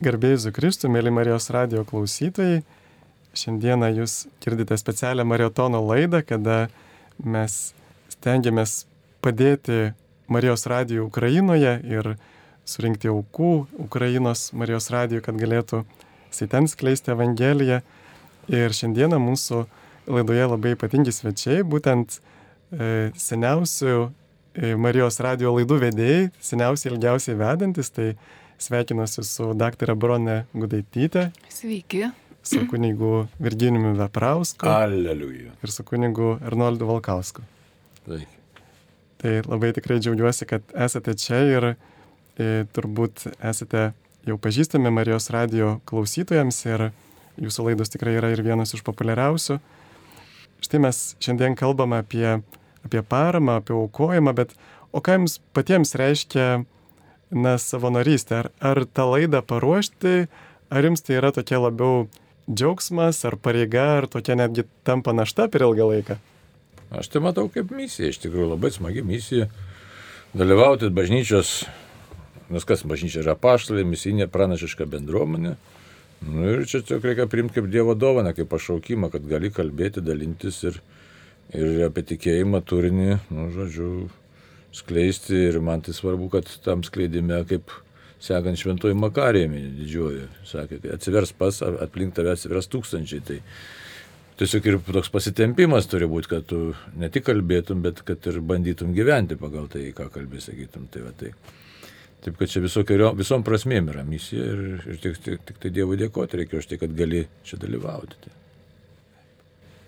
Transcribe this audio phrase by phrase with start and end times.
[0.00, 2.62] Garbėjus Kristų, mėly Marijos radio klausytojai.
[3.36, 6.70] Šiandieną jūs girdite specialią maratono laidą, kada
[7.20, 7.74] mes
[8.08, 8.86] stengiamės
[9.20, 9.90] padėti
[10.32, 12.08] Marijos radijų Ukrainoje ir
[12.64, 13.52] surinkti aukų
[13.84, 15.82] Ukrainos Marijos radijų, kad galėtų
[16.48, 17.82] ten skleisti Evangeliją.
[18.48, 19.66] Ir šiandieną mūsų
[20.08, 22.16] laidoje labai ypatingi svečiai, būtent
[22.72, 28.14] e, seniausių e, Marijos radio laidų vedėjai, seniausiai ilgiausiai vedantis, tai
[28.60, 29.94] Sveikinuosi su dr.
[29.96, 31.30] Bronė Gudaitytė.
[31.52, 32.10] Sveiki.
[32.44, 34.68] Su kunigu Virginijumi Veprausku.
[34.68, 35.54] Aleliuja.
[35.64, 37.44] Ir su kunigu Arnoldu Valkausku.
[38.04, 38.36] Sveiki.
[39.20, 43.90] Tai labai tikrai džiaugiuosi, kad esate čia ir e, turbūt esate
[44.28, 46.86] jau pažįstami Marijos radio klausytojams ir
[47.40, 49.58] jūsų laidos tikrai yra ir vienas iš populiariausių.
[50.64, 52.40] Štai mes šiandien kalbame apie,
[52.84, 54.52] apie paramą, apie aukojimą, bet
[54.92, 56.62] o ką jums patiems reiškia
[57.30, 58.38] na, savanorystę?
[58.38, 60.26] Ar, ar tą laidą paruošti,
[60.70, 62.08] ar jums tai yra tokia labiau
[62.50, 66.18] džiaugsmas, ar pareiga, ar tokia netgi tampa našta per ilgą laiką?
[66.90, 69.46] Aš tai matau kaip misija, iš tikrųjų labai smagi misija.
[70.34, 71.64] Dalyvauti bažnyčios,
[72.50, 75.54] nes kas bažnyčia yra paštalė, misijinė pranašiška bendruomenė.
[76.20, 80.58] Nu, ir čia tiesiog reikia priimti kaip Dievo dovaną, kaip pašaukimą, kad gali kalbėti, dalintis
[80.68, 80.80] ir,
[81.56, 83.92] ir apie tikėjimą turinį, nu, žodžiu,
[84.72, 87.72] skleisti ir man tai svarbu, kad tam skleidime kaip
[88.20, 93.22] sekant šventoji Makarijami didžioji, sakė, atsivers pas, aplink tave atsivers tūkstančiai.
[93.26, 93.38] Tai
[94.40, 96.60] tiesiog ir toks pasitempimas turi būti, kad tu
[97.00, 100.86] ne tik kalbėtum, bet kad ir bandytum gyventi pagal tai, ką kalbė, sakytum.
[100.92, 101.32] Tai va, tai.
[102.20, 104.60] Taip, kad čia visokio, visom prasmėm yra misija ir,
[104.92, 108.20] ir tik, tik, tik tai Dievui dėkoti reikia už tai, kad gali čia dalyvauti.
[108.26, 108.34] Tai.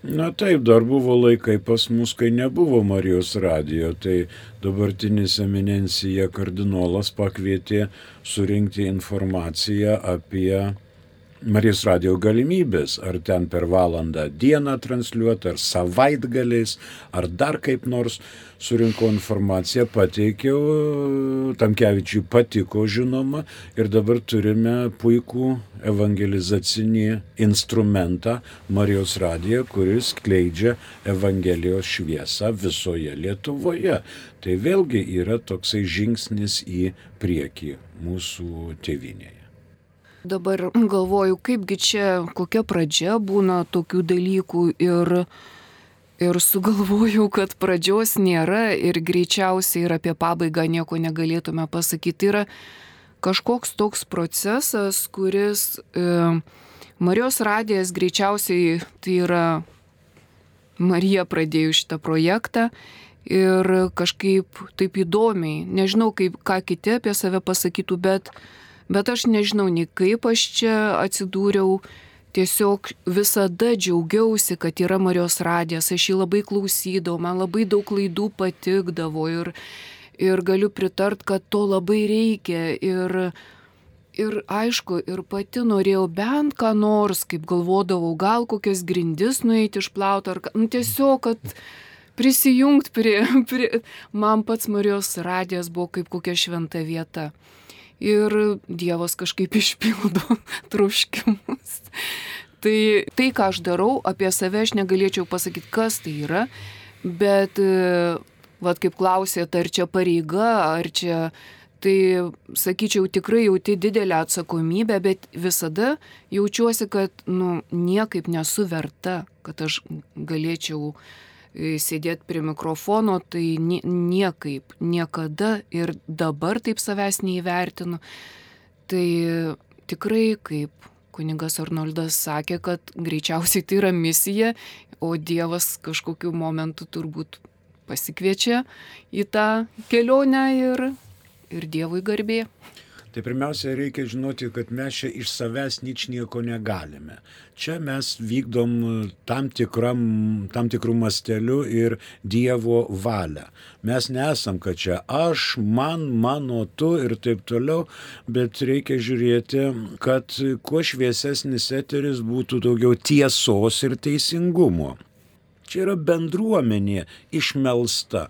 [0.03, 4.25] Na taip, dar buvo laikai pas mus, kai nebuvo Marijos radijo, tai
[4.59, 7.85] dabartinis eminencija kardinolas pakvietė
[8.27, 10.57] surinkti informaciją apie
[11.43, 16.77] Marijos radio galimybės, ar ten per valandą dieną transliuoti, ar savaitgaliais,
[17.11, 18.21] ar dar kaip nors
[18.63, 23.43] surinkau informaciją, pateikiau, Tamkevičiui patiko žinoma
[23.75, 25.51] ir dabar turime puikų
[25.91, 27.05] evangelizacinį
[27.43, 28.39] instrumentą
[28.71, 33.99] Marijos radiją, kuris kleidžia Evangelijos šviesą visoje Lietuvoje.
[34.39, 39.42] Tai vėlgi yra toksai žingsnis į priekį mūsų tėvinėje.
[40.23, 45.11] Dabar galvoju, kaipgi čia, kokia pradžia būna tokių dalykų ir,
[46.23, 52.15] ir sugalvojau, kad pradžios nėra ir greičiausiai ir apie pabaigą nieko negalėtume pasakyti.
[52.23, 52.45] Tai yra
[53.19, 56.39] kažkoks toks procesas, kuris e,
[57.03, 59.45] Marijos radijas greičiausiai tai yra
[60.79, 62.69] Marija pradėjo šitą projektą
[63.27, 68.31] ir kažkaip taip įdomiai, nežinau, kaip, ką kiti apie save pasakytų, bet
[68.89, 71.81] bet aš nežinau nei kaip aš čia atsidūriau.
[72.33, 78.31] Tiesiog visada džiaugiausi, kad yra Marijos radijas, aš jį labai klausydavau, man labai daug klaidų
[78.33, 79.51] patikdavo ir,
[80.17, 82.63] ir galiu pritart, kad to labai reikia.
[82.81, 83.29] Ir,
[84.17, 90.33] ir aišku, ir pati norėjau bent ką nors, kaip galvodavau, gal kokias grindis nueiti išplauti,
[90.33, 91.55] ar nu, tiesiog, kad
[92.17, 93.17] prisijungti prie,
[93.49, 93.83] prie...
[94.09, 97.29] Man pats Marijos radijas buvo kaip kokia šventa vieta
[98.03, 98.35] ir
[98.67, 100.37] Dievas kažkaip išpildo
[100.73, 101.79] troškimus.
[102.63, 102.77] Tai
[103.17, 106.45] tai, ką aš darau, apie save aš negalėčiau pasakyti, kas tai yra,
[107.03, 107.59] bet,
[108.63, 111.17] vad kaip klausėte, ar čia pareiga, ar čia,
[111.83, 111.97] tai
[112.55, 115.97] sakyčiau, tikrai jauti didelę atsakomybę, bet visada
[116.31, 119.81] jaučiuosi, kad, nu, niekaip nesu verta, kad aš
[120.15, 121.03] galėčiau uh,
[121.53, 127.99] sėdėti prie mikrofono, tai niekaip, niekada ir dabar taip savęs neįvertinu.
[128.89, 129.07] Tai
[129.89, 134.53] tikrai, kaip kuningas Arnoldas sakė, kad greičiausiai tai yra misija,
[135.03, 137.39] o Dievas kažkokiu momentu turbūt
[137.89, 138.63] pasikviečia
[139.11, 139.47] į tą
[139.91, 140.85] kelionę ir,
[141.53, 142.45] ir Dievui garbė.
[143.13, 147.19] Tai pirmiausia, reikia žinoti, kad mes čia iš savęs nič nieko negalime.
[147.53, 148.71] Čia mes vykdom
[149.29, 149.99] tam, tikram,
[150.49, 151.95] tam tikrų mastelių ir
[152.25, 153.43] Dievo valią.
[153.85, 157.85] Mes nesam, kad čia aš, man, mano, tu ir taip toliau,
[158.25, 159.67] bet reikia žiūrėti,
[160.01, 160.33] kad
[160.65, 164.95] kuo šviesesnis eteris būtų daugiau tiesos ir teisingumo.
[165.69, 168.25] Čia yra bendruomenė išmelsta.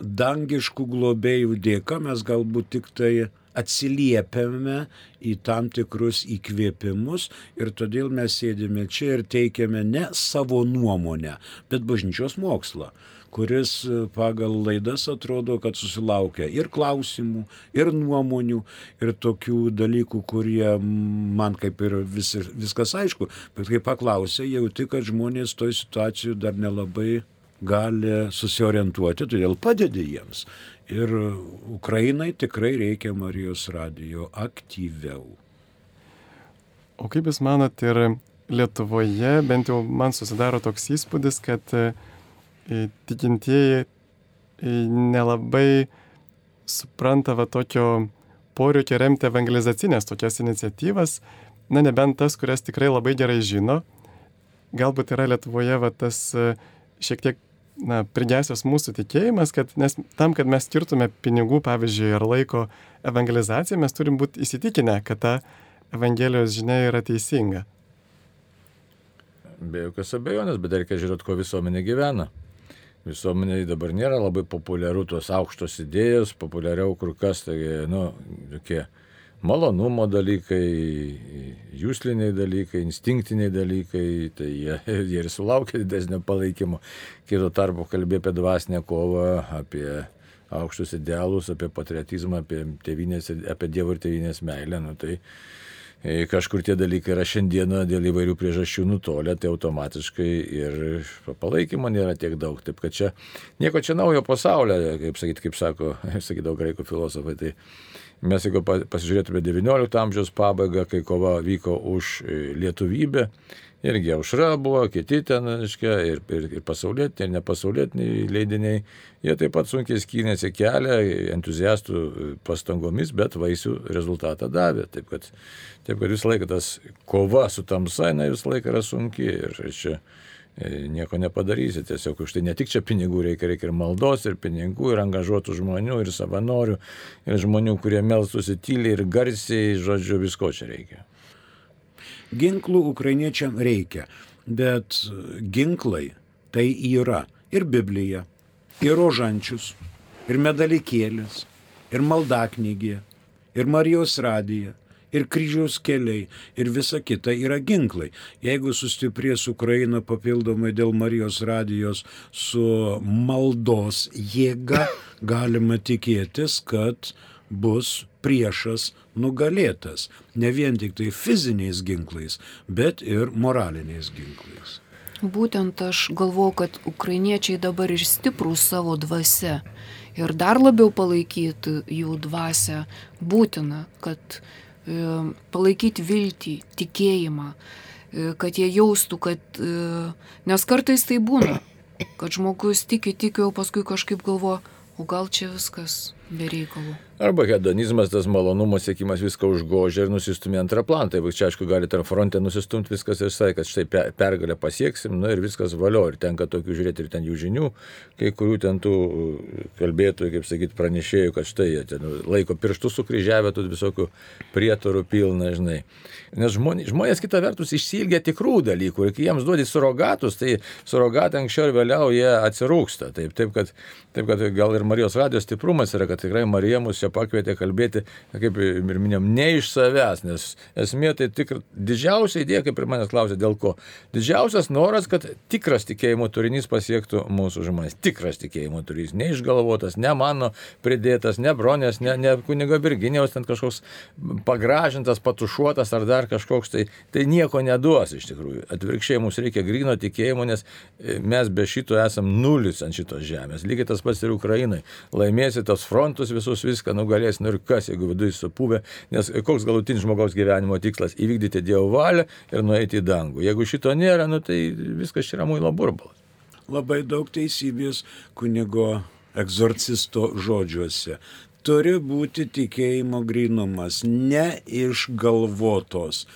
[0.00, 3.12] Dangiškų globėjų dėka mes galbūt tik tai
[3.58, 4.86] atsiliepiame
[5.22, 7.28] į tam tikrus įkvėpimus
[7.60, 11.38] ir todėl mes sėdime čia ir teikiame ne savo nuomonę,
[11.72, 12.92] bet bažnyčios mokslą
[13.32, 17.46] kuris e, pagal laidas atrodo, kad susilaukia ir klausimų,
[17.76, 18.60] ir nuomonių,
[19.02, 20.74] ir tokių dalykų, kurie
[21.40, 26.58] man kaip ir vis, viskas aišku, bet kai paklausė, jauti, kad žmonės toj situacijų dar
[26.60, 27.22] nelabai
[27.62, 30.44] gali susiorientuoti, todėl padedi jiems.
[30.92, 31.12] Ir
[31.72, 35.24] Ukrainai tikrai reikia Marijos radijo aktyviau.
[37.00, 38.18] O kaip Jūs manot, ir
[38.52, 41.92] Lietuvoje, bent jau man susidaro toks įspūdis, kad e,
[43.08, 43.86] tikintieji
[44.62, 45.86] nelabai
[46.68, 48.08] supranta va tokio
[48.58, 51.16] poreikio remti evangelizacinės tokias iniciatyvas,
[51.72, 53.80] na nebent tas, kurias tikrai labai gerai žino.
[54.76, 56.52] Galbūt yra Lietuvoje va tas e,
[57.02, 57.40] šiek tiek
[57.80, 62.66] na, prigesęs mūsų tikėjimas, kad nes tam, kad mes skirtume pinigų, pavyzdžiui, ar laiko
[63.06, 65.34] evangelizacijai, mes turim būti įsitikinę, kad ta
[65.92, 67.66] Evangelijos žinia yra teisinga.
[69.60, 72.30] Be jokios abejonės, bet reikia žiūrėti, ko visuomenė gyvena.
[73.04, 77.58] Visuomeniai dabar nėra labai populiaru tos aukštos idėjos, populiariau kur kas, tai,
[77.92, 78.06] nu,
[78.54, 78.86] tokie
[79.46, 80.62] malonumo dalykai,
[81.78, 84.06] jūsliniai dalykai, instinktiniai dalykai,
[84.38, 84.78] tai jie,
[85.10, 86.82] jie ir sulaukia didesnio palaikymo.
[87.30, 89.26] Kito tarpu kalbė apie dvasinę kovą,
[89.58, 89.86] apie
[90.52, 94.82] aukštus idealus, apie patriotizmą, apie, tėvinės, apie Dievo ir tėvinės meilę.
[94.84, 95.18] Nu, tai
[96.02, 100.72] E, kažkur tie dalykai yra šiandieną dėl įvairių priežasčių nutolę, tai automatiškai ir
[101.38, 102.58] palaikymo nėra tiek daug.
[102.66, 103.12] Taip kad čia
[103.62, 105.92] nieko čia naujo pasaulio, kaip sakyti, kaip sako,
[106.26, 107.36] sakydavo graikų filosofai.
[107.38, 107.52] Tai
[108.22, 113.26] mes jeigu pasižiūrėtume 19 amžiaus pabaigą, kai kova vyko už e, lietuvybę,
[113.82, 118.82] irgi aušra buvo, kiti ten, aiškia, ir, ir, ir pasaulietiniai, ir nepasaulietiniai leidiniai,
[119.26, 120.98] jie taip pat sunkiai skynėsi kelią
[121.34, 122.04] entuziastų
[122.46, 124.86] pastangomis, bet vaisių rezultatą davė.
[124.94, 125.26] Taip kad,
[125.88, 126.76] taip kad visą laiką tas
[127.10, 130.31] kova su tamsa, jinai visą laiką yra sunki ir čia e,
[130.92, 131.84] nieko nepadarysi.
[131.88, 135.56] Tiesiog už tai ne tik čia pinigų reikia, reikia ir maldos, ir pinigų, ir angažuotų
[135.58, 136.78] žmonių, ir savanorių,
[137.28, 141.04] ir žmonių, kurie melstusi tyliai ir garsiai, žodžiu, visko čia reikia.
[142.32, 144.06] Ginklų ukrainiečiam reikia,
[144.46, 145.02] bet
[145.52, 146.12] ginklai
[146.52, 148.24] tai yra ir Biblija,
[148.80, 149.72] ir rožančius,
[150.28, 151.44] ir medalikėlis,
[151.92, 153.00] ir maldaknygė,
[153.52, 154.72] ir Marijos radija,
[155.12, 156.26] ir kryžiaus keliai,
[156.56, 158.10] ir visa kita yra ginklai.
[158.44, 164.86] Jeigu sustiprės Ukraina papildomai dėl Marijos radijos su maldos jėga,
[165.34, 167.12] galima tikėtis, kad
[167.50, 170.08] bus priešas nugalėtas.
[170.34, 172.38] Ne vien tik tai fiziniais ginklais,
[172.68, 174.80] bet ir moraliniais ginklais.
[175.22, 179.60] Būtent aš galvoju, kad ukrainiečiai dabar ir stiprų savo dvasę
[180.18, 182.82] ir dar labiau palaikyti jų dvasę
[183.20, 184.40] būtina, kad
[184.86, 190.12] palaikyti viltį, tikėjimą, e, kad jie jaustų, kad, e,
[190.46, 191.60] nes kartais tai būna,
[192.18, 194.60] kad žmogus tiki, tiki, o paskui kažkaip galvo,
[194.98, 196.96] o gal čia viskas be reikalų.
[197.18, 201.12] Arba hedonizmas, tas malonumo siekimas viską užgožia ir nusistumė antrą planą.
[201.12, 203.84] Tai čia, aišku, gali tarp fronte nusistumti viskas ir sakė, kad štai
[204.16, 206.06] pergalę pasieksim, nu ir viskas valio.
[206.08, 207.68] Ir tenka tokių žiūrėti ir ten jų žinių,
[208.18, 212.96] kai kurių ten tų uh, kalbėtojų, kaip sakyti, pranešėjų, kad štai jie ten laiko pirštus
[212.98, 214.08] sukryžiavę, tų visokių
[214.56, 215.82] prietorų pilna, žinai.
[216.32, 220.56] Nes žmonės, žmonės kita vertus išsilgia tikrų dalykų ir kai jiems duodi surogatus, tai
[220.88, 223.12] surogatai anksčiau ir vėliau jie atsirūksta.
[223.12, 223.74] Taip, taip, kad,
[224.16, 228.04] taip kad gal ir Marijos radijos stiprumas yra, kad tikrai Marija mus čia pakvietė kalbėti,
[228.32, 230.46] kaip ir minėjom, ne iš savęs, nes
[230.78, 233.74] esmė tai tik didžiausia idėja, kaip ir manęs klausė, dėl ko.
[234.14, 237.98] Didžiausias noras, kad tikras tikėjimo turinys pasiektų mūsų žmonės.
[238.04, 240.52] Tikras tikėjimo turinys, neišgalvotas, ne mano
[240.84, 243.82] pridėtas, ne bronės, ne, ne kunigo Virginijos, ten kažkoks
[244.46, 248.66] pagražintas, patušuotas ar dar kažkoks, tai, tai nieko neduos iš tikrųjų.
[248.72, 250.64] Atvirkščiai mums reikia grino tikėjimo, nes
[251.22, 253.66] mes be šito esam nulis ant šitos žemės.
[253.68, 254.82] Lygiai tas pats ir Ukrainai.
[255.16, 258.82] Laimėsi tos frontus visus viską nugalės, nu ir kas, jeigu viduje supuvę,
[259.14, 263.42] nes koks galutinis žmogaus gyvenimo tikslas- įvykdyti Dievo valią ir nueiti į dangų.
[263.42, 266.16] Jeigu šito nėra, nu tai viskas yra muilo burbalas.
[266.68, 269.02] Labai daug teisybės kunigo
[269.34, 271.18] egzorcisto žodžiuose.
[271.62, 276.26] Turi būti tikėjimo grinumas, ne išgalvotos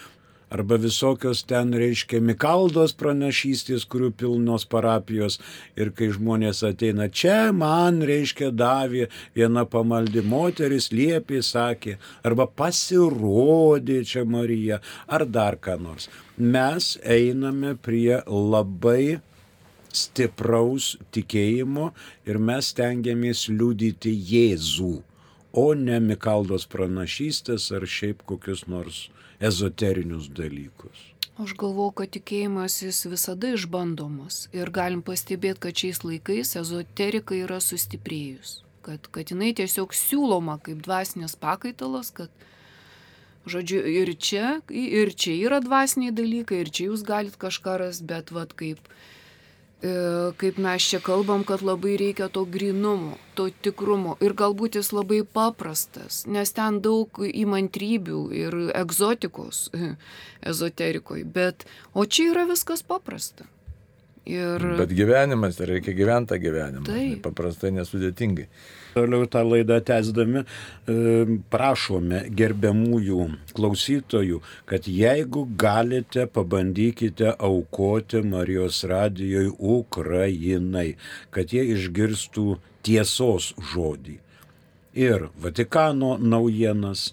[0.57, 5.37] arba visokios ten, reiškia, Mikaldos pranašystės, kurių pilnos parapijos.
[5.77, 14.01] Ir kai žmonės ateina čia, man, reiškia, davė viena pamaldi moteris, liepė, sakė, arba pasirodė
[14.09, 16.09] čia Marija, ar dar ką nors.
[16.39, 19.19] Mes einame prie labai
[19.97, 21.91] stipraus tikėjimo
[22.29, 24.95] ir mes tengiamės liudyti Jėzų,
[25.57, 29.07] o ne Mikaldos pranašystės ar šiaip kokius nors
[29.41, 31.13] ezoterinius dalykus.
[31.37, 37.59] Aš galvoju, kad tikėjimas jis visada išbandomas ir galim pastebėti, kad šiais laikais ezoterika yra
[37.61, 38.63] sustiprėjus.
[38.87, 42.33] Kad, kad jinai tiesiog siūloma kaip dvasinės pakaitalas, kad,
[43.45, 48.33] žodžiu, ir čia, ir čia yra dvasiniai dalykai, ir čia jūs galit kažką ras, bet
[48.33, 48.81] vad kaip
[49.81, 55.21] kaip mes čia kalbam, kad labai reikia to grinumo, to tikrumo ir galbūt jis labai
[55.23, 59.67] paprastas, nes ten daug įmantrybių ir egzotikos
[60.53, 63.45] ezoterikoje, bet o čia yra viskas paprasta.
[64.27, 64.63] Ir...
[64.79, 66.87] Bet gyvenimas, reikia gyventi tą gyvenimą.
[66.89, 67.21] Taip.
[67.23, 68.49] Paprastai nesudėtingai.
[68.97, 70.43] Toliau tą laidą tęsdami
[71.53, 80.97] prašome gerbiamųjų klausytojų, kad jeigu galite, pabandykite aukoti Marijos radijoj Ukrainai,
[81.31, 82.57] kad jie išgirstų
[82.87, 84.17] tiesos žodį.
[84.97, 87.13] Ir Vatikano naujienas,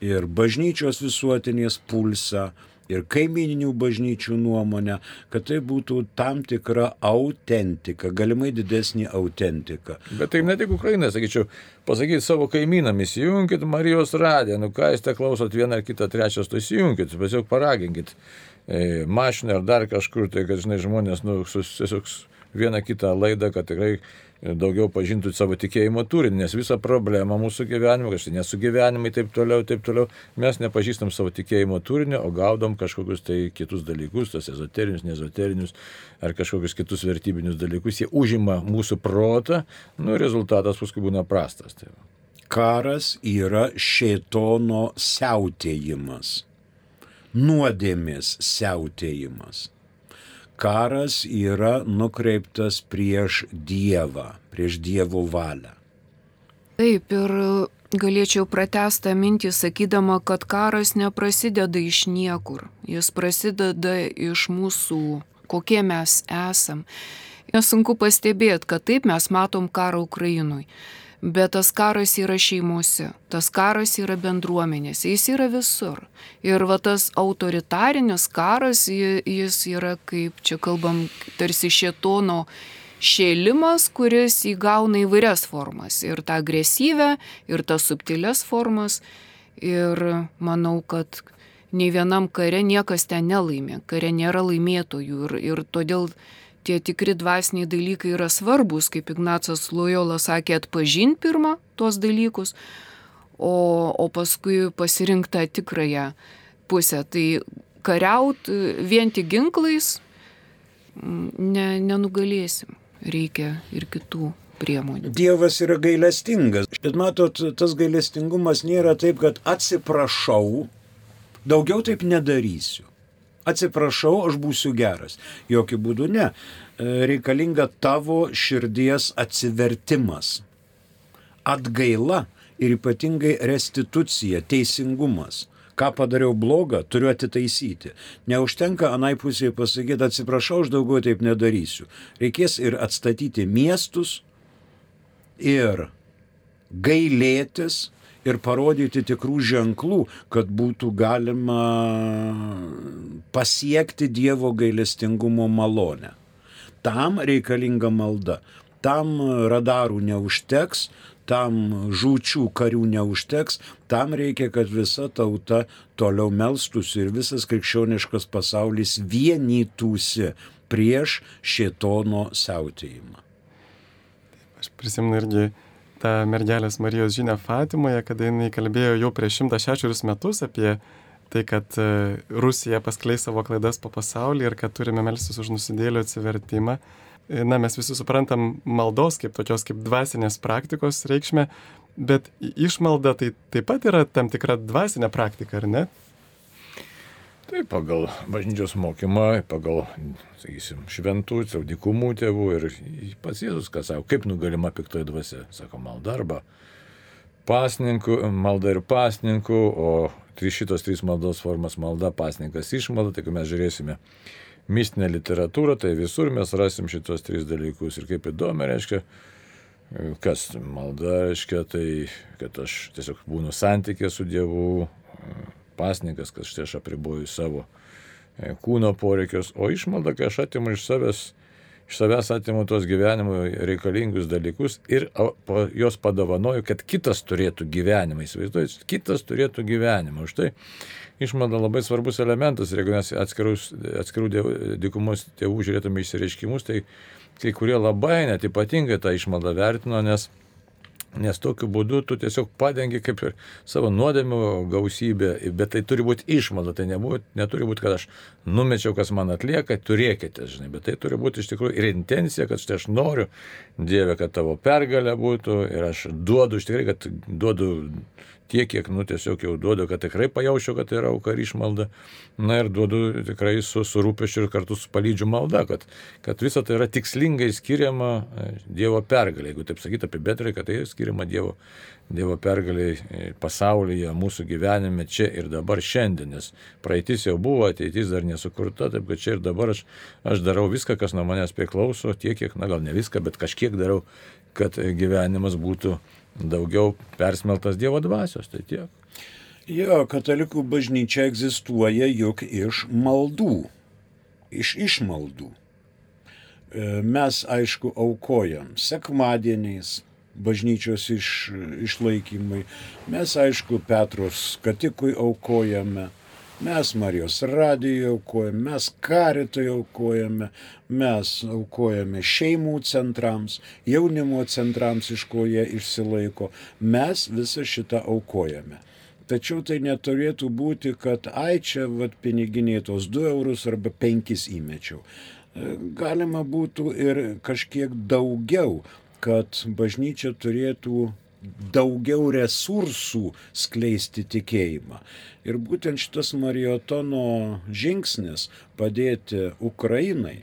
[0.00, 2.52] ir bažnyčios visuotinės pulsą,
[2.92, 4.98] ir kaimininių bažnyčių nuomonę,
[5.32, 9.98] kad tai būtų tam tikra autentika, galimai didesnė autentika.
[10.18, 11.46] Bet tai ne tik Ukraina, sakyčiau,
[11.88, 16.46] pasakyti savo kaimynam, įsijunkit Marijos radiją, nu ką jūs te klausot vieną ar kitą trečią,
[16.50, 18.14] tu įsijunkit, tiesiog paraginkit
[18.66, 22.08] e, mašiną ar dar kažkur, tai kad, žinai, žmonės, nu, tiesiog
[22.56, 23.98] vieną kitą laidą, kad tikrai
[24.42, 29.84] daugiau pažintų savo tikėjimo turinį, nes visa problema mūsų gyvenimo, kažkaip nesugyvenimai taip toliau, taip
[29.86, 35.76] toliau, mes nepažįstam savo tikėjimo turinio, o gaudom kažkokius tai kitus dalykus, tos ezoterinius, nezoterinius
[36.24, 39.62] ar kažkokius kitus vertybinius dalykus, jie užima mūsų protą,
[39.98, 41.76] nu rezultatas paskui būna prastas.
[41.78, 41.92] Tai.
[42.52, 46.42] Karas yra šėtono siautėjimas,
[47.34, 49.70] nuodėmės siautėjimas
[50.56, 55.72] karas yra nukreiptas prieš Dievą, prieš Dievo valią.
[56.76, 57.32] Taip, ir
[57.96, 66.20] galėčiau pratestą mintį sakydama, kad karas neprasideda iš niekur, jis prasideda iš mūsų, kokie mes
[66.28, 66.84] esam.
[67.54, 70.66] Nesunku pastebėti, kad taip mes matom karą Ukrainoje.
[71.26, 76.04] Bet tas karas yra šeimose, tas karas yra bendruomenėse, jis yra visur.
[76.46, 82.44] Ir va tas autoritarinis karas, jis yra kaip čia kalbam, tarsi šėtono
[83.02, 85.98] šėlimas, kuris įgauna įvairias formas.
[86.06, 87.16] Ir tą agresyvę,
[87.50, 89.00] ir tas subtilias formas.
[89.58, 89.98] Ir
[90.38, 91.24] manau, kad
[91.74, 95.26] nei vienam kare niekas ten nelaimė, kare nėra laimėtojų.
[95.26, 96.10] Ir, ir todėl
[96.66, 102.54] tie tikri dvasiniai dalykai yra svarbus, kaip Ignacas Lojola sakė, atpažinti pirmą tuos dalykus,
[103.38, 103.52] o,
[103.94, 106.10] o paskui pasirinkti tikrąją
[106.70, 107.04] pusę.
[107.06, 107.26] Tai
[107.86, 108.50] kariaut
[108.90, 109.96] vien tik ginklais
[111.02, 112.74] ne, nenugalėsim,
[113.06, 115.12] reikia ir kitų priemonių.
[115.14, 120.66] Dievas yra gailestingas, bet matot, tas gailestingumas nėra taip, kad atsiprašau,
[121.46, 122.88] daugiau taip nedarysiu
[123.46, 125.18] atsiprašau, aš būsiu geras.
[125.52, 126.30] Jokių būdų ne.
[126.30, 130.40] E, reikalinga tavo širdies atsivertimas,
[131.46, 132.24] atgaila
[132.58, 135.46] ir ypatingai restitucija, teisingumas.
[135.76, 137.90] Ką padariau blogą, turiu atitaisyti.
[138.32, 141.84] Neužtenka anai pusėje pasakyti, atsiprašau, aš daugiau taip nedarysiu.
[142.16, 144.22] Reikės ir atstatyti miestus,
[145.38, 145.88] ir
[146.72, 147.90] gailėtis,
[148.26, 150.00] ir parodyti tikrų ženklų,
[150.32, 151.62] kad būtų galima
[153.36, 156.14] pasiekti Dievo gailestingumo malonę.
[156.86, 158.40] Tam reikalinga malda.
[158.84, 159.18] Tam
[159.50, 160.88] radarų neužteks,
[161.26, 163.58] tam žūčių karių neužteks,
[163.90, 165.64] tam reikia, kad visa tauta
[165.98, 170.32] toliau melstųsi ir visas krikščioniškas pasaulis vienytųsi
[170.70, 173.22] prieš šėtono siautėjimą.
[174.62, 175.48] Aš prisimenu irgi
[176.06, 180.76] tą mergelės Marijos žinę Fatimoje, kada jinai kalbėjo jau prieš 106 metus apie
[181.32, 181.86] tai, kad e,
[182.30, 186.76] Rusija paskleis savo klaidas po pasaulį ir kad turime melstis už nusidėlio atsivertimą.
[187.26, 191.48] E, na, mes visi suprantam maldos kaip tokios kaip dvasinės praktikos reikšmę,
[191.96, 195.86] bet išmalda tai taip pat yra tam tikra dvasinė praktika, ar ne?
[197.46, 199.84] Tai pagal bažnyčios mokymą, pagal,
[200.42, 202.64] sakysim, šventų, saudikumų tėvų ir
[203.22, 206.40] pats Jėzus, kas sako, kaip nugalima piktoji dvasia, sako malda arba
[207.46, 209.90] pasninkų, malda ir pasninkų, o
[210.38, 213.96] trys šitos trys maldos formas malda, pasninkas, išmalda, tai kai mes žiūrėsime
[214.66, 218.00] mistinę literatūrą, tai visur mes rasim šitos trys dalykus.
[218.00, 219.04] Ir kaip įdomu, reiškia,
[220.24, 221.86] kas malda reiškia, tai
[222.42, 224.88] kad aš tiesiog būnu santykė su Dievu,
[225.76, 227.64] pasninkas, kad štai aš apriboju savo
[228.38, 231.26] e, kūno poreikius, o išmalda, kai aš atimu iš savęs
[231.88, 235.08] iš savęs atimu tos gyvenimo reikalingus dalykus ir
[235.74, 238.26] juos padovanoju, kad kitas turėtų gyvenimą.
[238.26, 240.26] Įsivaizduoju, kitas turėtų gyvenimą.
[240.26, 240.48] Už tai
[241.22, 242.72] išmalda labai svarbus elementas.
[242.72, 243.68] Ir jeigu mes atskirus,
[244.02, 244.32] atskirų
[244.82, 246.82] dykumos tėvų žiūrėtume išsireiškimus, tai
[247.38, 250.26] kai kurie labai net ypatingai tą išmaldą vertino, nes
[251.22, 253.34] Nes tokiu būdu tu tiesiog padengi kaip ir
[253.68, 254.40] savo nuodėmių
[254.72, 258.06] gausybę, bet tai turi būti išmalda, tai nebūt, neturi būti, kad aš
[258.46, 262.62] numečiau, kas man atlieka, turėkite, žinai, bet tai turi būti iš tikrųjų ir intencija, kad
[262.62, 263.28] štai aš noriu,
[263.76, 267.70] Dieve, kad tavo pergalė būtų ir aš duodu, iš tikrųjų, kad duodu
[268.48, 271.88] tiek, kiek, nu, tiesiog jau duodu, kad tikrai pajaučiau, kad tai yra auka ir išmalda.
[272.38, 275.86] Na ir duodu tikrai su, su rūpešiu ir kartu su palydžiu malda, kad,
[276.24, 279.52] kad visa tai yra tikslingai skiriama e, Dievo pergalė.
[279.52, 281.56] Jeigu taip sakyti apie betrai, kad tai skiriama Dievo,
[282.12, 286.36] Dievo pergalė e, pasaulyje, mūsų gyvenime, čia ir dabar šiandien.
[286.36, 286.52] Nes
[286.84, 289.86] praeitis jau buvo, ateitis dar nesukurta, taip kad čia ir dabar aš,
[290.28, 293.74] aš darau viską, kas nuo manęs priklauso, tiek, kiek, na gal ne viską, bet kažkiek
[293.78, 294.04] darau,
[294.56, 295.98] kad gyvenimas būtų
[296.40, 298.90] daugiau persmeltas Dievo dvasios, tai tiek.
[299.66, 303.64] Jo, katalikų bažnyčia egzistuoja juk iš maldų,
[304.54, 305.48] iš išmaldų.
[305.50, 310.04] E, mes, aišku, aukojam sekmadieniais,
[310.38, 311.30] bažnyčios iš,
[311.82, 312.62] išlaikymai,
[313.10, 316.10] mes, aišku, Petros Katikui aukojame,
[316.60, 320.46] Mes Marijos radijoje aukojame, mes karitoj aukojame,
[320.88, 326.48] mes aukojame šeimų centrams, jaunimo centrams, iš ko jie išsilaiko.
[326.80, 328.80] Mes visą šitą aukojame.
[329.28, 335.02] Tačiau tai neturėtų būti, kad ai čia vat, piniginiai tos 2 eurus arba 5 įmečiau.
[336.00, 338.80] Galima būtų ir kažkiek daugiau,
[339.20, 341.10] kad bažnyčia turėtų
[341.74, 345.00] daugiau resursų skleisti tikėjimą.
[345.46, 348.48] Ir būtent šitas Marijotono žingsnis
[348.78, 350.40] padėti Ukrainai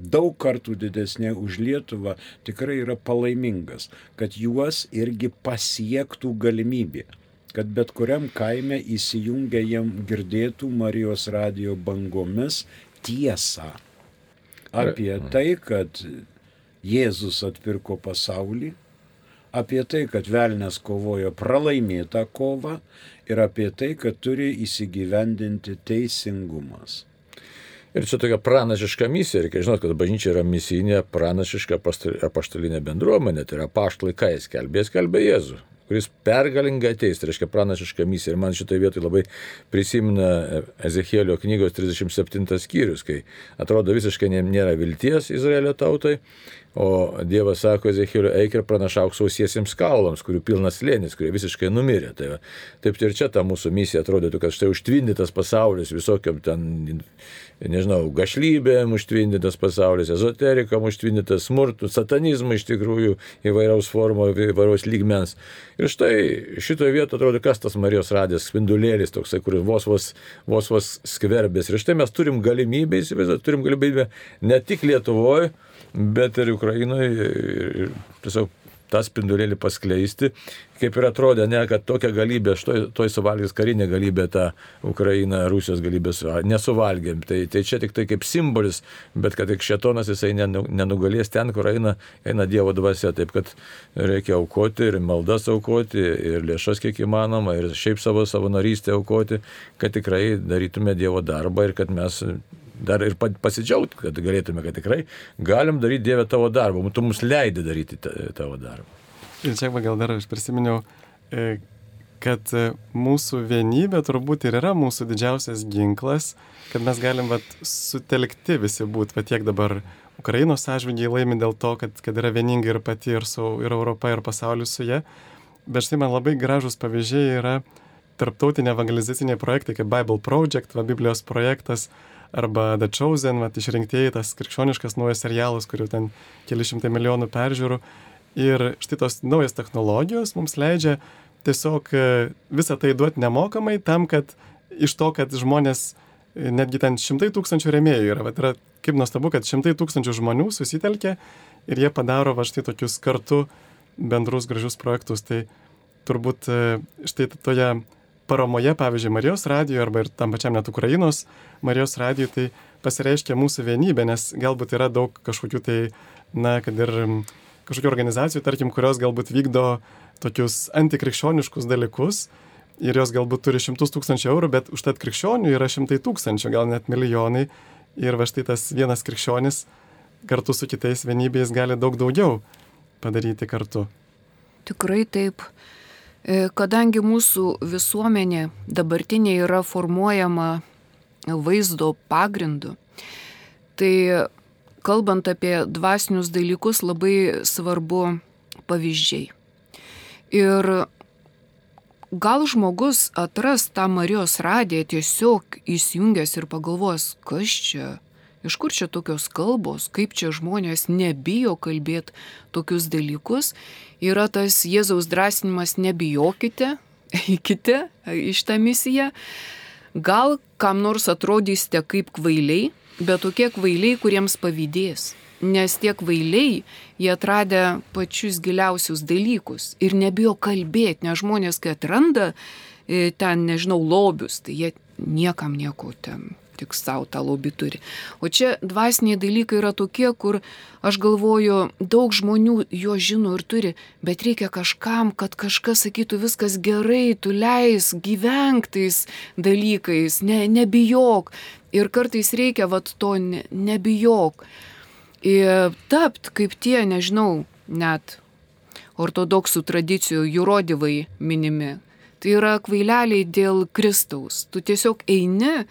[0.00, 2.16] daug kartų didesnė už Lietuvą
[2.48, 7.04] tikrai yra palaimingas, kad juos irgi pasiektų galimybė,
[7.52, 12.64] kad bet kuriam kaime įsijungę jam girdėtų Marijos radio bangomis
[13.04, 13.72] tiesą
[14.72, 16.00] apie tai, kad
[16.86, 18.72] Jėzus atpirko pasaulį,
[19.52, 22.78] apie tai, kad velnės kovojo pralaimėtą kovą
[23.30, 27.04] ir apie tai, kad turi įsigyvendinti teisingumas.
[27.90, 31.80] Ir čia tokia pranašiška misija, reikia žinoti, kad bažnyčia yra misijinė pranašiška
[32.28, 35.58] apaštalinė bendruomenė, tai yra paštlai, ką jis kelbė, jis kelbė Jėzų
[35.90, 38.36] kuris pergalingai ateis, tai reiškia pranašišką misiją.
[38.36, 39.24] Ir man šitoje vietoje labai
[39.74, 43.24] prisimena Ezekėlio knygos 37 skyrius, kai
[43.58, 46.20] atrodo visiškai nėra vilties Izraelio tautai,
[46.78, 52.12] O Dievas sako Ezekėliu, eik ir pranašauk sausiesiems kaulams, kurių pilnas lėnis, kurie visiškai numirė.
[52.14, 52.36] Tai
[52.84, 57.00] taip ir čia ta mūsų misija atrodytų, kad štai užtvindytas pasaulis visokiam ten,
[57.58, 63.16] nežinau, gašlybėm užtvindytas pasaulis, ezoterikam užtvindytas smurtų, satanizmą iš tikrųjų
[63.50, 65.34] įvairiaus formo, įvairiaus lygmens.
[65.74, 66.12] Ir štai
[66.62, 70.12] šitoje vietoje atrodo, kas tas Marijos radės spindulėlis, toksai, kuris vos vos,
[70.46, 71.72] vos, vos skverbės.
[71.72, 74.06] Ir štai mes turim galimybę, įsivaizduoti, turim galimybę
[74.46, 75.50] ne tik Lietuvoje,
[75.94, 77.90] bet ir Ukrainoje
[78.24, 78.50] tiesiog
[78.90, 80.30] tą spindulėlį paskleisti,
[80.80, 84.46] kaip ir atrodė, ne, kad tokia galybė, toj, toj suvalgys karinė galybė tą
[84.86, 86.14] Ukrainą, Rusijos galybę
[86.48, 87.22] nesuvalgėm.
[87.28, 88.82] Tai, tai čia tik tai kaip simbolis,
[89.14, 93.12] bet kad tik šetonas jisai nenugalės ten, kur eina, eina Dievo dvasia.
[93.16, 93.52] Taip kad
[93.94, 99.42] reikia aukoti ir maldas aukoti, ir lėšas kiek įmanoma, ir šiaip savo savanorystę aukoti,
[99.80, 102.22] kad tikrai darytume Dievo darbą ir kad mes
[102.86, 105.02] dar ir pasidžiaugti, kad galėtume, kad tikrai
[105.38, 108.88] galim daryti Dievę tavo darbą, tu mums leidai daryti tavo darbą.
[109.44, 110.82] Ir čia gal dar aš prisiminiau,
[111.32, 111.60] e,
[112.20, 116.34] kad e, mūsų vienybė turbūt ir yra mūsų didžiausias ginklas,
[116.72, 119.80] kad mes galim vat, sutelkti visi būti, va tiek dabar
[120.20, 124.12] Ukrainos sąžvingiai laimi dėl to, kad, kad yra vieninga ir pati ir, su, ir Europa,
[124.12, 125.00] ir pasaulis su jie.
[125.64, 127.54] Bet štai man labai gražus pavyzdžiai yra
[128.20, 131.88] tarptautiniai evangelizaciniai projektai, kaip Bible Project, va Biblijos projektas,
[132.32, 136.10] arba The Chosen, vat, išrinktieji tas krikščioniškas naujas serialas, kurių ten
[136.50, 137.80] keli šimtai milijonų peržiūrų.
[138.38, 141.00] Ir štai tos naujas technologijos mums leidžia
[141.46, 142.04] tiesiog e,
[142.54, 144.36] visą tai duoti nemokamai tam, kad
[144.70, 145.94] iš to, kad žmonės,
[146.36, 148.52] e, netgi ten šimtai tūkstančių remėjų yra, vat, yra
[148.84, 151.16] kaip nuostabu, kad šimtai tūkstančių žmonių susitelkia
[151.70, 153.46] ir jie padaro va štai tokius kartu
[153.98, 155.24] bendrus gražius projektus.
[155.26, 155.44] Tai
[156.08, 156.60] turbūt e,
[157.08, 157.72] štai toje
[158.30, 161.24] paramoje, pavyzdžiui, Marijos radijo arba ir tam pačiam net Ukrainos
[161.66, 162.50] Marijos radijo, tai
[162.84, 165.78] pasireiškia mūsų vienybė, nes galbūt yra daug kažkokių tai,
[166.32, 166.92] na, kad ir
[167.68, 169.64] kažkokių organizacijų, tarkim, kurios galbūt vykdo
[170.22, 172.28] tokius antikrikščioniškus dalykus
[172.80, 176.88] ir jos galbūt turi šimtus tūkstančių eurų, bet užtat krikščionių yra šimtai tūkstančių, gal net
[176.92, 177.48] milijonai.
[178.00, 179.64] Ir va štai tas vienas krikščionis
[180.30, 182.38] kartu su kitais vienybės gali daug daugiau
[183.02, 183.86] padaryti kartu.
[184.68, 185.44] Tikrai taip.
[186.20, 190.60] E, kadangi mūsų visuomenė dabartinė yra formuojama
[191.26, 192.76] vaizdo pagrindu,
[193.76, 194.28] tai
[194.84, 198.20] kalbant apie dvasinius dalykus labai svarbu
[198.68, 199.30] pavyzdžiai.
[200.30, 200.68] Ir
[202.12, 207.96] gal žmogus atras tą Marijos radiją tiesiog įsijungęs ir pagalvos, kas čia,
[208.44, 212.14] iš kur čia tokios kalbos, kaip čia žmonės nebijo kalbėti
[212.54, 213.52] tokius dalykus,
[214.00, 216.76] yra tas Jėzaus drąsinimas nebijokite,
[217.20, 219.10] eikite į šitą misiją.
[219.94, 225.14] Gal kam nors atrodysite kaip kvailiai, bet tokie kvailiai, kuriems pavydės.
[225.40, 226.60] Nes tie kvailiai,
[227.00, 232.34] jie atradę pačius giliausius dalykus ir nebijo kalbėti, nes žmonės, kai atranda
[232.84, 236.28] e, ten, nežinau, lobius, tai jie niekam nieko ten
[236.60, 237.82] tik savo tą lobį turi.
[238.20, 240.40] O čia dvasiniai dalykai yra tokie, kur
[240.86, 243.74] aš galvoju, daug žmonių jo žino ir turi,
[244.06, 249.04] bet reikia kažkam, kad kažkas sakytų viskas gerai, tu leis, gyvenk tais
[249.36, 251.32] dalykais, ne, nebijok.
[251.76, 254.44] Ir kartais reikia vat to ne, nebijok
[255.22, 258.18] ir tapt kaip tie, nežinau, net
[259.00, 261.78] ortodoksų tradicijų jurodivai minimi.
[262.20, 264.44] Tai yra kvaileliai dėl Kristaus.
[264.52, 265.64] Tu tiesiog eini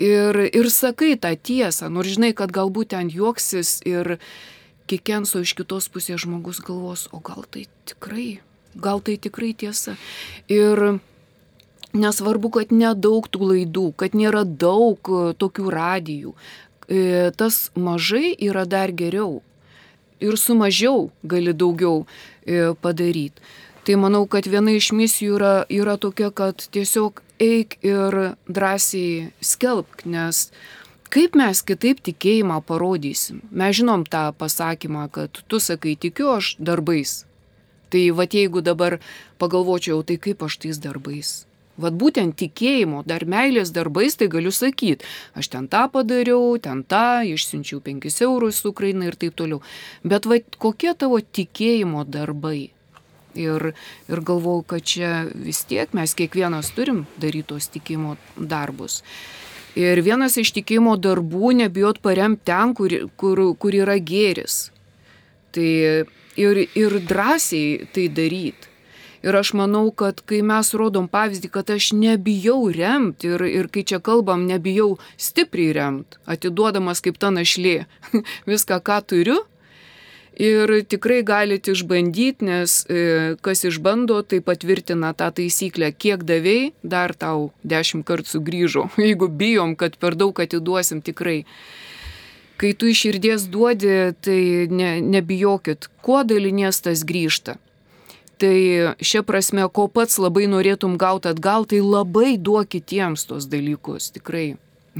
[0.00, 4.16] ir, ir sakai tą tiesą, nors žinai, kad galbūt ten juoksis ir
[4.90, 8.40] kikenso iš kitos pusės žmogus galvos, o gal tai tikrai,
[8.74, 9.94] gal tai tikrai tiesa.
[10.50, 10.98] Ir
[11.94, 16.34] nesvarbu, kad nedaug tų laidų, kad nėra daug tokių radijų,
[16.90, 19.42] E, tas mažai yra dar geriau.
[20.20, 23.38] Ir su mažiau gali daugiau e, padaryti.
[23.86, 30.04] Tai manau, kad viena iš misijų yra, yra tokia, kad tiesiog eik ir drąsiai skelbk,
[30.04, 30.50] nes
[31.10, 33.42] kaip mes kitaip tikėjimą parodysim.
[33.50, 37.24] Mes žinom tą pasakymą, kad tu sakai tikiu aš darbais.
[37.90, 39.00] Tai va jeigu dabar
[39.42, 41.40] pagalvočiau, tai kaip aš tais darbais.
[41.80, 47.22] Vat būtent tikėjimo, dar meilės darbais, tai galiu sakyti, aš ten tą padariau, ten tą,
[47.24, 49.62] išsiunčiau 5 eurus Ukrainai ir taip toliau.
[50.04, 52.68] Bet vat kokie tavo tikėjimo darbai?
[53.38, 53.72] Ir,
[54.10, 59.04] ir galvau, kad čia vis tiek mes kiekvienas turim daryti tos tikėjimo darbus.
[59.78, 62.90] Ir vienas iš tikėjimo darbų nebijot paremti ten, kur,
[63.20, 64.72] kur, kur yra gėris.
[65.54, 65.70] Tai
[66.40, 68.70] ir, ir drąsiai tai daryti.
[69.20, 73.84] Ir aš manau, kad kai mes rodom pavyzdį, kad aš nebijau remti ir, ir kai
[73.84, 77.82] čia kalbam, nebijau stipriai remti, atiduodamas kaip ta našlė
[78.50, 79.42] viską, ką turiu.
[80.38, 87.16] Ir tikrai galite išbandyti, nes e, kas išbando, tai patvirtina tą taisyklę, kiek davėjai, dar
[87.18, 88.88] tau dešimt kartų sugrįžo.
[89.08, 91.42] Jeigu bijom, kad per daug atiduosim tikrai
[92.60, 97.56] kai tu iš širdies duodi, tai ne, nebijokit, kuo dalinies tas grįžta.
[98.40, 98.56] Tai
[99.04, 104.58] šia prasme, ko pats labai norėtum gauti atgal, tai labai duok kitiems tos dalykus, tikrai.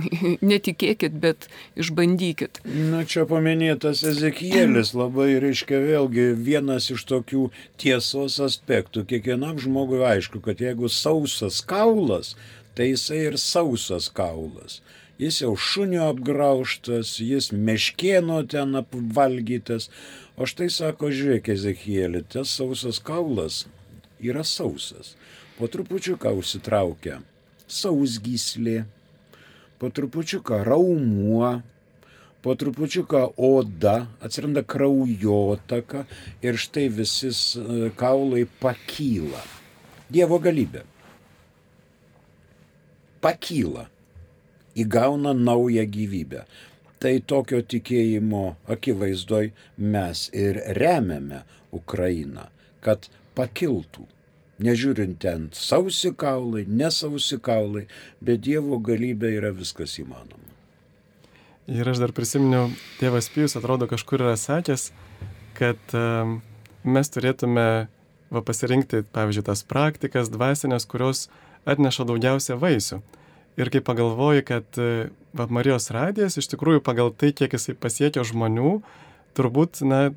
[0.52, 1.48] Netikėkit, bet
[1.80, 2.62] išbandykit.
[2.92, 7.48] Na, čia paminėtas Ezekielis labai reiškia vėlgi vienas iš tokių
[7.80, 9.04] tiesos aspektų.
[9.10, 12.34] Kiekvienam žmogui aišku, kad jeigu sausas kaulas,
[12.74, 14.80] tai jisai ir sausas kaulas
[15.20, 19.90] jis jau šunio apgrauštas, jis meškėno ten apvalgytas,
[20.40, 23.66] O štai sako, žiūrėk, Ezekielį, tas sausas kaulas
[24.24, 25.10] yra sausas.
[25.58, 27.18] Po trupučiuką užsitraukia
[27.68, 28.86] sausgyslė,
[29.80, 31.62] po trupučiuką raumuo,
[32.42, 36.04] po trupučiuką oda, atsiranda kraujotaka
[36.44, 39.40] ir štai visi e, kaulai pakyla.
[40.12, 40.84] Dievo galybė.
[43.24, 43.86] Pakyla.
[44.76, 46.44] Įgauna naują gyvybę.
[47.00, 52.50] Tai tokio tikėjimo akivaizdoj mes ir remiame Ukrainą,
[52.84, 54.04] kad pakiltų.
[54.60, 57.86] Nežiūrint ten sausi kaulai, nesausi kaulai,
[58.20, 60.50] bet Dievo galybė yra viskas įmanoma.
[61.70, 62.66] Ir aš dar prisiminiau,
[62.98, 64.90] tėvas Pijus atrodo kažkur yra sakęs,
[65.56, 66.40] kad um,
[66.84, 71.28] mes turėtume va, pasirinkti, pavyzdžiui, tas praktikas dvasinės, kurios
[71.68, 73.00] atneša daugiausia vaisių.
[73.60, 74.80] Ir kai pagalvoji, kad
[75.36, 78.76] va, Marijos radijas iš tikrųjų pagal tai, kiek jisai pasiekia žmonių,
[79.38, 80.10] turbūt, na,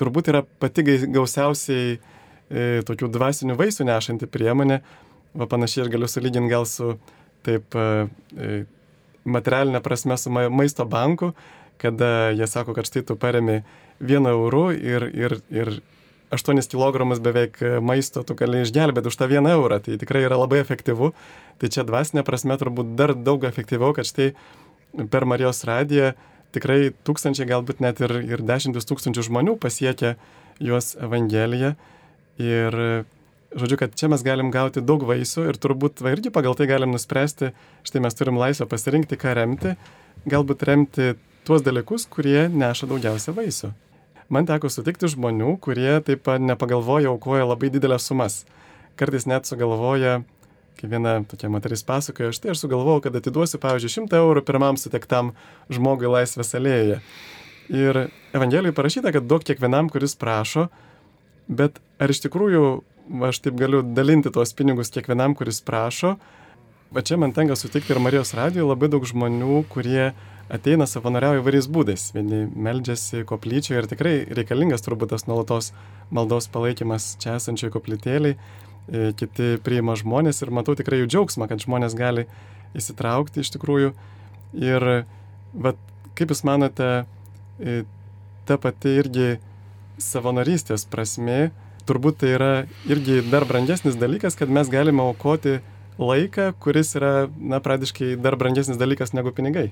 [0.00, 2.15] turbūt yra pati gausiausiai e,
[2.86, 4.80] tokių dvasinių vaisių nešanti priemonė.
[5.36, 6.94] Va, panašiai aš galiu sulyginti gal su
[7.46, 8.06] taip e,
[8.36, 8.64] e
[9.26, 11.32] materialinė prasme su maisto banku,
[11.82, 13.64] kada jie sako, kad štai tu paremi
[13.98, 15.72] vieną eurų ir, ir, ir
[16.30, 20.62] 8 kg beveik maisto tu gali išgelbėti už tą 1 eurą, tai tikrai yra labai
[20.62, 21.12] efektyvu.
[21.58, 24.32] Tai čia dvasinė prasme turbūt dar daug efektyviau, kad štai
[25.10, 26.14] per Marijos radiją
[26.54, 30.14] tikrai tūkstančiai, galbūt net ir, ir dešimtis tūkstančių žmonių pasiekia
[30.62, 31.74] juos Evangeliją.
[32.42, 32.74] Ir
[33.56, 36.92] žodžiu, kad čia mes galim gauti daug vaisių ir turbūt va, irgi pagal tai galim
[36.92, 37.52] nuspręsti,
[37.86, 39.74] štai mes turim laisvę pasirinkti, ką remti,
[40.28, 41.14] galbūt remti
[41.46, 43.72] tuos dalykus, kurie neša daugiausia vaisių.
[44.28, 48.40] Man teko sutikti žmonių, kurie taip nepagalvoja, aukoja labai didelės sumas.
[48.98, 50.18] Kartais net sugalvoja,
[50.76, 55.30] kai viena tokia moteris pasakoja, štai aš sugalvojau, kad atiduosiu, pavyzdžiui, 100 eurų pirmam sutiktam
[55.72, 56.98] žmogui laisvės alėjoje.
[57.70, 58.00] Ir
[58.34, 60.66] Evangelijoje parašyta, kad duok kiekvienam, kuris prašo,
[61.48, 62.62] bet ar iš tikrųjų
[63.28, 66.16] aš taip galiu dalinti tuos pinigus kiekvienam, kuris prašo.
[66.94, 70.12] Va čia man tenka sutikti ir Marijos radijoje labai daug žmonių, kurie
[70.52, 72.10] ateina savanoriauja įvairiais būdais.
[72.14, 75.72] Vieni meldžiasi koplyčioje ir tikrai reikalingas turbūt tas nuolatos
[76.14, 78.36] maldos palaikymas čia esančiai koplytėliai.
[78.86, 82.28] E, kiti priima žmonės ir matau tikrai jų džiaugsmą, kad žmonės gali
[82.78, 83.90] įsitraukti iš tikrųjų.
[84.62, 84.86] Ir
[85.52, 85.80] vat,
[86.14, 86.90] kaip Jūs manote,
[87.58, 87.82] e,
[88.46, 89.36] ta pati irgi
[90.02, 91.50] savanorystės prasme,
[91.86, 92.52] turbūt tai yra
[92.88, 95.60] irgi dar brangesnis dalykas, kad mes galime aukoti
[95.98, 99.70] laiką, kuris yra, na, pradiškai dar brangesnis dalykas negu pinigai.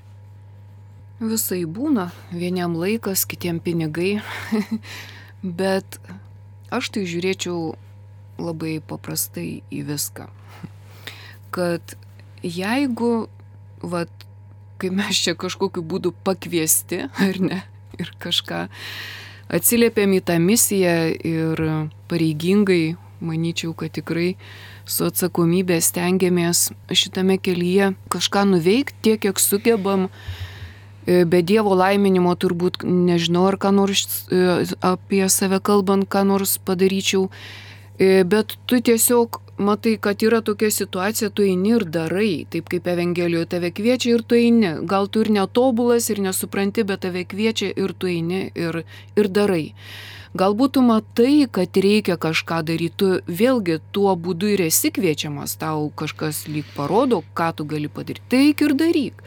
[1.21, 4.17] Visai būna, vieniem laikas, kitiem pinigai,
[5.61, 5.99] bet
[6.73, 7.75] aš tai žiūrėčiau
[8.41, 10.27] labai paprastai į viską.
[11.55, 11.95] Kad
[12.43, 13.29] jeigu,
[13.79, 14.11] vat,
[14.81, 17.61] kai mes čia kažkokiu būdu pakviesti, ar ne,
[17.95, 18.65] ir kažką
[19.53, 21.61] atsiliepėm į tą misiją ir
[22.09, 24.35] pareigingai, manyčiau, kad tikrai
[24.85, 30.09] su atsakomybė stengiamės šitame kelyje kažką nuveikti tiek, kiek sugebam.
[31.05, 36.57] E, be Dievo laiminimo turbūt nežinau, ar ką nors e, apie save kalbant, ką nors
[36.65, 37.29] padaryčiau,
[37.97, 42.87] e, bet tu tiesiog matai, kad yra tokia situacija, tu eini ir darai, taip kaip
[42.87, 44.73] Evangelijoje tave kviečia ir tu eini.
[44.89, 48.83] Gal tu ir netobulas ir nesupranti, bet tave kviečia ir tu eini ir,
[49.15, 49.65] ir darai.
[50.35, 55.85] Galbūt tu matai, kad reikia kažką daryti, tu vėlgi tuo būdu ir esi kviečiamas, tau
[55.95, 59.23] kažkas lyg parodo, ką tu gali padaryti, tai ir daryk.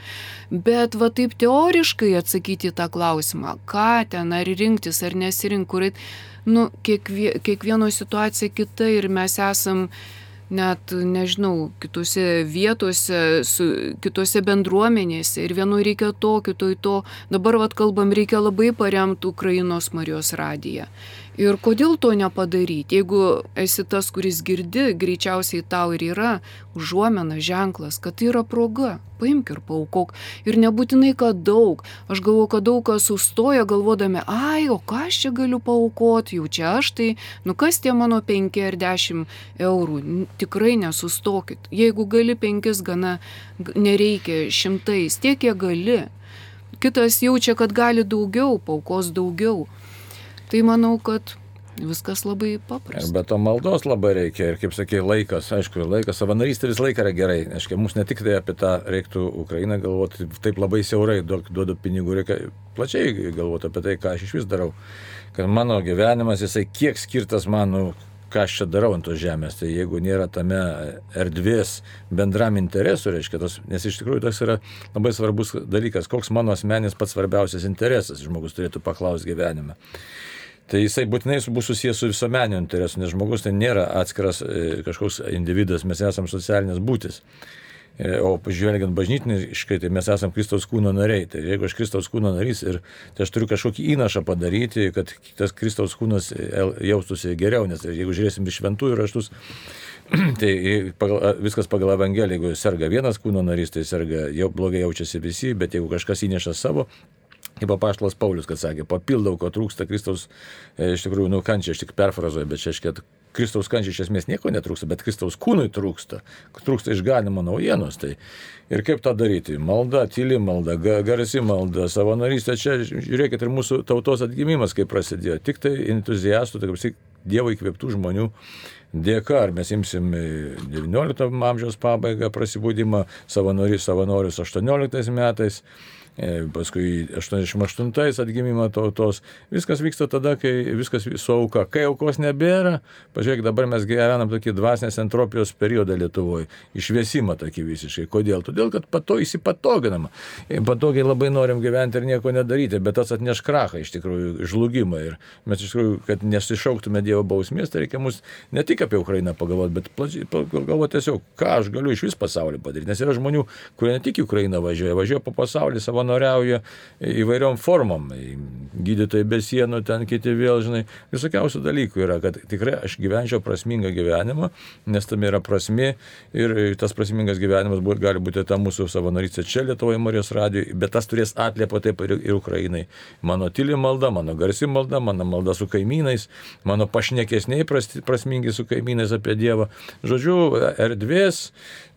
[0.51, 5.88] Bet va taip teoriškai atsakyti tą klausimą, ką ten, ar rinktis, ar nesirinkti, kur,
[6.48, 9.88] nu, kiekvie, kiekvieno situacija kita ir mes esam
[10.48, 13.68] net, nežinau, kitose vietose, su,
[14.04, 16.96] kitose bendruomenėse ir vienu reikia to, kitoj to.
[17.32, 20.88] Dabar vad kalbam, reikia labai paremti Ukrainos Marijos radiją.
[21.38, 22.96] Ir kodėl to nepadaryti?
[22.98, 23.18] Jeigu
[23.55, 26.33] esi tas, kuris girdi, greičiausiai tau ir yra
[26.74, 28.96] užuomena, ženklas, kad tai yra proga.
[29.22, 30.16] Paimk ir paukok.
[30.51, 31.85] Ir nebūtinai, kad daug.
[32.11, 36.51] Aš galvoju, kad daug kas sustoja galvodami, ai, o ką aš čia galiu paukoti, jau
[36.51, 37.09] čia aš tai,
[37.46, 39.24] nu kas tie mano 5 ar 10
[39.62, 40.03] eurų.
[40.42, 41.70] Tikrai nesustokit.
[41.70, 43.20] Jeigu gali 5 gana,
[43.79, 46.01] nereikia šimtais, tiek kiek gali.
[46.83, 49.68] Kitas jaučia, kad gali daugiau, paukos daugiau.
[50.48, 51.34] Tai manau, kad
[51.78, 53.06] viskas labai paprasta.
[53.06, 54.52] Ir be to maldos labai reikia.
[54.52, 57.38] Ir kaip sakė, laikas, aišku, laikas, savanorystė visą laiką yra gerai.
[57.58, 62.18] Aišku, mums ne tik tai apie tą reiktų Ukrainą galvoti, taip labai siaurai duodu pinigų,
[62.20, 62.40] reikia
[62.78, 64.72] plačiai galvoti apie tai, ką aš iš vis darau.
[65.37, 67.92] Kad mano gyvenimas, jisai kiek skirtas mano
[68.28, 69.56] ką aš čia darau ant tos žemės.
[69.61, 70.58] Tai jeigu nėra tame
[71.16, 71.78] erdvės
[72.12, 74.58] bendram interesui, reiškia, tos, nes iš tikrųjų tas yra
[74.92, 79.78] labai svarbus dalykas, koks mano asmenis pats svarbiausias interesas žmogus turėtų paklausti gyvenime
[80.68, 85.22] tai jisai būtinai bus susijęs su visuomeniniu interesu, nes žmogus tai nėra atskiras e, kažkoks
[85.33, 87.22] individas, mes esame socialinės būtis.
[87.98, 91.26] E, o pažvelgiant bažnytiniškai, tai mes esame Kristaus kūno nariai.
[91.31, 92.78] Tai jeigu aš Kristaus kūno narys ir
[93.16, 96.46] tai aš turiu kažkokį įnašą padaryti, kad tas Kristaus kūnas e,
[96.92, 99.33] jaustųsi geriau, nes jeigu žiūrėsim iš šventųjų raštus,
[100.40, 100.52] tai
[101.00, 105.57] pagal, viskas pagal Evangeliją, jeigu serga vienas kūno narys, tai serga, jau blogai jaučiasi visi,
[105.59, 106.87] bet jeigu kažkas įneša savo,
[107.59, 110.29] Kaip apaštalas Paulius, kad sakė, papildau, ko trūksta Kristaus,
[110.77, 113.03] e, iš tikrųjų, nu, kančia, aš tik perfrazuoju, bet čia, kad
[113.37, 116.23] Kristaus kančia iš esmės nieko netrūksta, bet Kristaus kūnui trūksta,
[116.64, 117.99] trūksta išganimo naujienos.
[118.01, 118.14] Tai
[118.73, 119.59] ir kaip tą daryti?
[119.62, 125.38] Malda, tyli malda, garsi malda, savanorystė, čia žiūrėkit ir mūsų tautos atgimimas, kaip prasidėjo.
[125.44, 128.29] Tik tai entuziastų, tai kaip Dievo įkvėptų žmonių
[128.94, 135.97] dėka, ar mes imsim 19 amžiaus pabaigą, prasibūdimą, savanorius, savanorius 18 metais E,
[136.54, 139.22] paskui 88 atgimimo tautos.
[139.54, 141.64] Viskas vyksta tada, kai viskas su auka.
[141.70, 142.81] Kai aukos nebėra,
[143.14, 146.48] pažiūrėk, dabar mes gyvenam tokį dvasinės entropijos periodą Lietuvoje.
[146.78, 148.07] Išviesimą tokį visiškai.
[148.11, 148.42] Kodėl?
[148.46, 150.11] Todėl, kad pato įsipatoginama.
[150.48, 155.04] E, patogiai labai norim gyventi ir nieko nedaryti, bet tas atneš krachą iš tikrųjų, žlugimą.
[155.12, 159.37] Ir mes iš tikrųjų, kad nesišauktume Dievo bausmės, tai reikia mus ne tik apie Ukrainą
[159.38, 162.90] pagalvoti, bet pagalvoti tiesiog, ką aš galiu iš vis pasaulio padaryti.
[162.90, 163.46] Nes yra žmonių,
[163.78, 166.62] kurie ne tik į Ukrainą važiuoja, važiuoja po pasaulį savo savanoriauja
[166.99, 168.09] įvairiom formom.
[168.79, 173.90] Gydytojai be sienų, ten kiti vėl, žinai, visokiausių dalykų yra, kad tikrai aš gyvenčiau prasmingą
[173.94, 174.51] gyvenimą,
[174.87, 175.94] nes tam yra prasmi
[176.33, 181.09] ir tas prasmingas gyvenimas gali būti ta mūsų savanorystė čia Lietuvoje Marijos radijoje, bet tas
[181.11, 182.87] turės atliepą taip ir, ir Ukrainai.
[183.23, 186.29] Mano tyli malda, mano garsi malda, mano malda su kaimynais,
[186.64, 189.68] mano pašnekesniai prasmingi su kaimynais apie Dievą.
[190.07, 190.38] Žodžiu,
[190.79, 191.49] erdvės.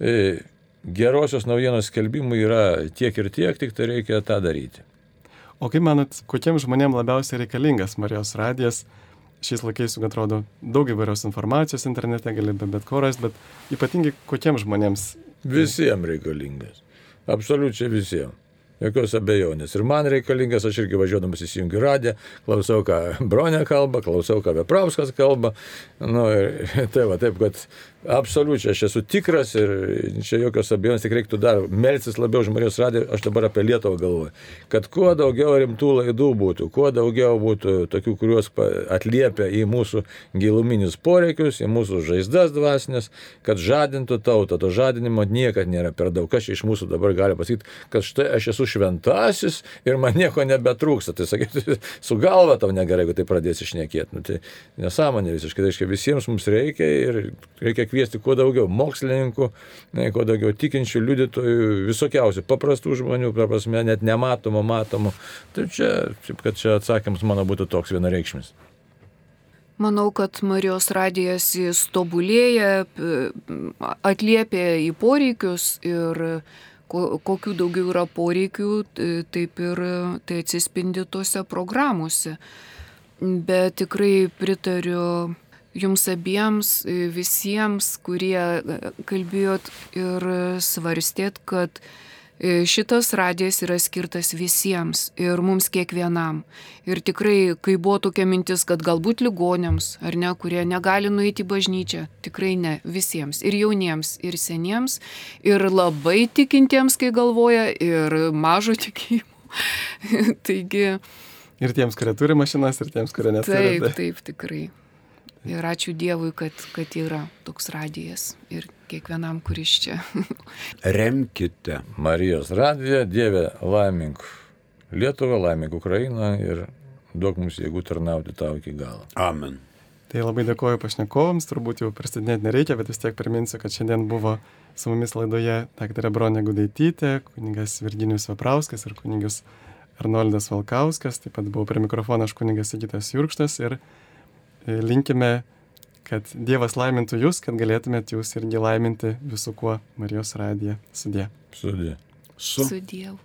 [0.02, 0.41] E,
[0.86, 2.63] gerosios naujienos skelbimų yra
[2.96, 4.84] tiek ir tiek, tik tai reikia tą daryti.
[5.62, 8.84] O kaip manot, kokiems žmonėms labiausiai reikalingas Marijos radijas?
[9.46, 14.13] Šiais laikais, juk atrodo, daug įvairios informacijos internete gali be bet ko rasti, bet ypatingai
[14.30, 15.06] kokiems žmonėms?
[15.50, 16.82] Visiems reikalingas.
[17.30, 18.38] Absoliučiai visiems.
[18.82, 19.76] Jokios abejonės.
[19.78, 22.15] Ir man reikalingas, aš irgi važiuodamas įsijungiu radiją,
[22.48, 22.98] klausau, ką
[23.30, 25.52] Bronė kalba, klausau, ką Veprauskas kalba.
[26.02, 26.63] Nu, ir,
[26.94, 27.62] tai va, taip, kad
[28.07, 29.71] Absoliučiai, aš esu tikras ir
[30.25, 33.99] čia jokios abejonės, tik reiktų dar melsis labiau už Marijos radiją, aš dabar apie Lietuvą
[34.01, 34.31] galvoju,
[34.73, 38.49] kad kuo daugiau rimtų laidų būtų, kuo daugiau būtų tokių, kuriuos
[38.89, 40.01] atliepia į mūsų
[40.33, 43.11] giluminius poreikius, į mūsų žaizdas dvasinės,
[43.45, 46.25] kad žadintų tautą, to žadinimo niekada nėra per daug.
[46.31, 51.13] Kas iš mūsų dabar gali pasakyti, kad štai aš esu šventasis ir man nieko nebetrūksta.
[51.13, 54.17] Tai sakyti, su galva tau negerai, jeigu tai pradėsi išnekėti.
[54.17, 54.41] Nu, tai
[54.81, 57.21] nesąmonė visiškai, tai reiškia, visiems mums reikia ir
[57.61, 59.51] reikia kviesti kuo daugiau mokslininkų,
[60.15, 65.13] kuo daugiau tikinčių, liudytojų, visokiausių, paprastų žmonių, prasme, net nematomų, matomų.
[65.54, 65.93] Tai čia,
[66.41, 68.54] kad čia atsakymas mano būtų toks vienareikšmis.
[69.82, 72.84] Manau, kad Marijos radijas jis tobulėja,
[74.06, 76.43] atliepia į poreikius ir
[76.91, 78.69] kokių daugiau yra poreikių,
[79.34, 79.82] taip ir
[80.27, 82.36] tai atsispindi tose programuose.
[83.21, 85.34] Bet tikrai pritariu
[85.73, 90.25] jums abiems, e, visiems, kurie e, kalbėjot ir
[90.63, 91.79] svarstėt, kad
[92.39, 96.43] e, šitas radijas yra skirtas visiems ir mums kiekvienam.
[96.89, 101.49] Ir tikrai, kai buvo tokia mintis, kad galbūt ligonėms, ar ne, kurie negali nueiti į
[101.53, 103.43] bažnyčią, tikrai ne, visiems.
[103.45, 104.99] Ir jauniems, ir seniems,
[105.45, 109.27] ir labai tikintiems, kai galvoja, ir mažo tikėjimo.
[110.47, 110.86] Taigi.
[111.62, 113.75] Ir tiems, kurie turi mašinas, ir tiems, kurie neturi.
[113.77, 114.69] Taip, taip, tikrai.
[115.49, 119.97] Ir ačiū Dievui, kad, kad yra toks radijas ir kiekvienam, kuris čia.
[120.97, 121.80] Remkite.
[121.97, 124.21] Marijos radiją, Dieve laimink
[124.91, 126.67] Lietuvą, laimink Ukrainą ir
[127.15, 129.08] duok mums jėgų tarnauti tau iki galo.
[129.17, 129.58] Amen.
[130.12, 134.36] Tai labai dėkoju pašnekovams, turbūt jau pristatinėti nereikia, bet vis tiek priminsiu, kad šiandien buvo
[134.75, 139.39] su mumis laidoje daktarė Bronė Gudaitytė, kuningas Virginijus Vaprauskas ir kuningas
[140.01, 143.77] Arnoldas Valkauskas, taip pat buvo prie mikrofono aš kuningas Sigitas Jurkštas ir
[144.67, 145.32] linkime,
[146.08, 150.78] kad Dievas laimintų jūs, kad galėtumėt jūs irgi laiminti visų kuo Marijos radiją.
[150.93, 151.30] Sudė.
[151.56, 151.97] Sudė.
[152.38, 152.65] Su.
[152.67, 153.17] Su Dievu.